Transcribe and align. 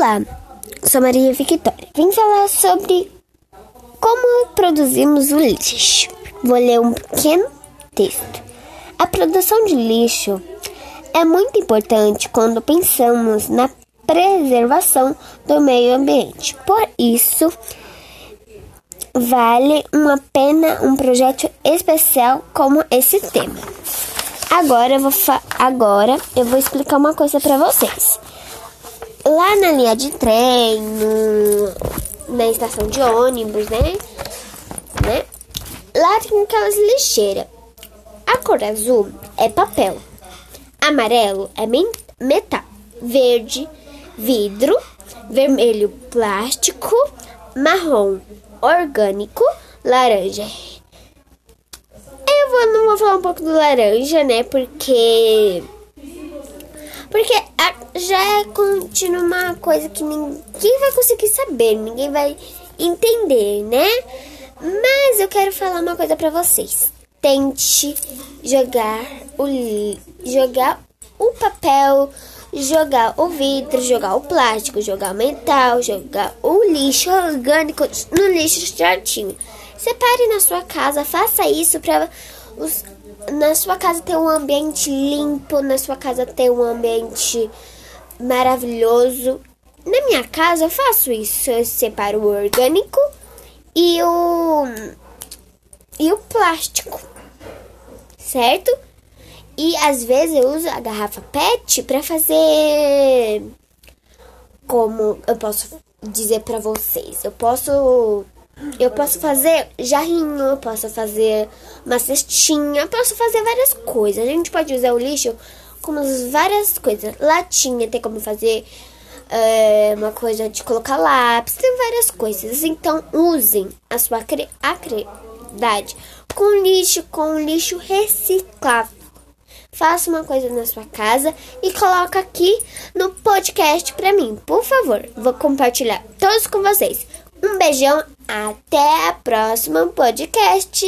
Olá, 0.00 0.18
sou 0.82 1.02
Maria 1.02 1.30
Victoria. 1.34 1.74
Vim 1.94 2.10
falar 2.10 2.48
sobre 2.48 3.12
como 4.00 4.46
produzimos 4.54 5.30
o 5.30 5.38
lixo. 5.38 6.08
Vou 6.42 6.56
ler 6.56 6.80
um 6.80 6.94
pequeno 6.94 7.46
texto. 7.94 8.42
A 8.98 9.06
produção 9.06 9.66
de 9.66 9.74
lixo 9.74 10.40
é 11.12 11.22
muito 11.22 11.58
importante 11.58 12.30
quando 12.30 12.62
pensamos 12.62 13.50
na 13.50 13.68
preservação 14.06 15.14
do 15.46 15.60
meio 15.60 15.96
ambiente. 15.96 16.56
Por 16.66 16.88
isso, 16.98 17.52
vale 19.12 19.84
uma 19.92 20.16
pena 20.32 20.80
um 20.80 20.96
projeto 20.96 21.50
especial 21.62 22.42
como 22.54 22.82
esse 22.90 23.20
tema. 23.20 23.60
Agora 24.50 24.94
eu 24.94 25.00
vou, 25.00 25.12
agora 25.58 26.16
eu 26.34 26.46
vou 26.46 26.58
explicar 26.58 26.96
uma 26.96 27.12
coisa 27.12 27.38
para 27.38 27.58
vocês 27.58 28.18
lá 29.36 29.56
na 29.56 29.72
linha 29.72 29.94
de 29.94 30.10
trem, 30.10 30.80
no, 30.80 32.36
na 32.36 32.48
estação 32.48 32.86
de 32.88 33.00
ônibus, 33.00 33.68
né? 33.68 33.98
né? 35.06 35.24
Lá 35.96 36.20
tem 36.20 36.42
aquelas 36.42 36.76
lixeiras. 36.76 37.46
A 38.26 38.38
cor 38.38 38.62
azul 38.62 39.10
é 39.36 39.48
papel, 39.48 39.98
amarelo 40.80 41.50
é 41.56 41.66
metal, 42.24 42.62
verde, 43.02 43.68
vidro, 44.16 44.76
vermelho, 45.28 45.88
plástico, 46.10 46.94
marrom, 47.56 48.18
orgânico, 48.60 49.44
laranja. 49.84 50.46
Eu 52.28 52.50
vou, 52.50 52.72
não 52.72 52.86
vou 52.86 52.98
falar 52.98 53.16
um 53.16 53.22
pouco 53.22 53.42
do 53.42 53.52
laranja, 53.52 54.22
né? 54.22 54.44
Porque 54.44 55.62
porque 57.10 57.34
já 57.96 58.40
é 58.40 58.44
continua 58.44 59.22
uma 59.22 59.54
coisa 59.56 59.88
que 59.88 60.02
ninguém 60.02 60.80
vai 60.80 60.92
conseguir 60.92 61.28
saber, 61.28 61.74
ninguém 61.74 62.10
vai 62.10 62.36
entender, 62.78 63.62
né? 63.64 63.88
Mas 64.60 65.20
eu 65.20 65.28
quero 65.28 65.52
falar 65.52 65.80
uma 65.80 65.96
coisa 65.96 66.16
para 66.16 66.30
vocês. 66.30 66.92
Tente 67.20 67.94
jogar 68.42 69.04
o 69.38 69.46
jogar 70.24 70.80
o 71.18 71.32
papel, 71.32 72.10
jogar 72.52 73.14
o 73.18 73.28
vidro, 73.28 73.80
jogar 73.82 74.14
o 74.14 74.22
plástico, 74.22 74.80
jogar 74.80 75.12
o 75.12 75.16
metal, 75.16 75.82
jogar 75.82 76.34
o 76.42 76.64
lixo 76.64 77.10
orgânico 77.10 77.84
no 78.16 78.28
lixo 78.28 78.66
certinho. 78.66 79.36
Separe 79.76 80.26
na 80.28 80.40
sua 80.40 80.62
casa, 80.62 81.04
faça 81.04 81.46
isso 81.48 81.80
para 81.80 82.08
os 82.56 82.84
na 83.32 83.54
sua 83.54 83.76
casa 83.76 84.00
ter 84.02 84.16
um 84.16 84.28
ambiente 84.28 84.90
limpo, 84.90 85.60
na 85.60 85.78
sua 85.78 85.96
casa 85.96 86.26
ter 86.26 86.50
um 86.50 86.62
ambiente 86.62 87.50
maravilhoso. 88.18 89.40
Na 89.84 90.06
minha 90.06 90.24
casa 90.24 90.64
eu 90.64 90.70
faço 90.70 91.12
isso, 91.12 91.50
eu 91.50 91.64
separo 91.64 92.18
o 92.20 92.26
orgânico 92.26 93.00
e 93.74 94.02
o 94.02 94.64
e 95.98 96.12
o 96.12 96.18
plástico. 96.18 97.00
Certo? 98.18 98.76
E 99.56 99.76
às 99.76 100.04
vezes 100.04 100.36
eu 100.36 100.50
uso 100.50 100.68
a 100.68 100.80
garrafa 100.80 101.20
PET 101.20 101.82
para 101.82 102.02
fazer 102.02 103.42
como 104.66 105.18
eu 105.26 105.36
posso 105.36 105.80
dizer 106.02 106.40
para 106.40 106.58
vocês. 106.58 107.24
Eu 107.24 107.32
posso 107.32 108.24
eu 108.78 108.90
posso 108.90 109.18
fazer 109.18 109.68
jarrinho, 109.78 110.56
posso 110.58 110.88
fazer 110.88 111.48
uma 111.84 111.98
cestinha, 111.98 112.86
posso 112.86 113.14
fazer 113.14 113.42
várias 113.42 113.74
coisas. 113.74 114.22
A 114.22 114.26
gente 114.26 114.50
pode 114.50 114.74
usar 114.74 114.92
o 114.92 114.98
lixo 114.98 115.34
como 115.80 116.00
várias 116.30 116.78
coisas. 116.78 117.14
Latinha, 117.18 117.88
tem 117.88 118.00
como 118.00 118.20
fazer 118.20 118.64
é, 119.30 119.94
uma 119.96 120.10
coisa 120.12 120.48
de 120.48 120.62
colocar 120.64 120.96
lápis, 120.96 121.54
tem 121.54 121.76
várias 121.76 122.10
coisas. 122.10 122.62
Então, 122.62 123.02
usem 123.12 123.68
a 123.88 123.98
sua 123.98 124.22
criatividade 124.22 125.96
com 126.34 126.62
lixo, 126.62 127.02
com 127.10 127.38
lixo 127.38 127.78
reciclável. 127.78 129.00
Faça 129.72 130.10
uma 130.10 130.24
coisa 130.24 130.50
na 130.50 130.66
sua 130.66 130.84
casa 130.84 131.32
e 131.62 131.72
coloca 131.72 132.18
aqui 132.18 132.60
no 132.94 133.10
podcast 133.10 133.94
para 133.94 134.12
mim, 134.12 134.36
por 134.44 134.64
favor. 134.64 135.08
Vou 135.16 135.32
compartilhar 135.32 136.04
todos 136.18 136.46
com 136.48 136.60
vocês. 136.60 137.06
Um 137.42 137.56
beijão, 137.56 138.02
até 138.30 139.08
a 139.08 139.12
próxima 139.12 139.86
podcast. 139.86 140.86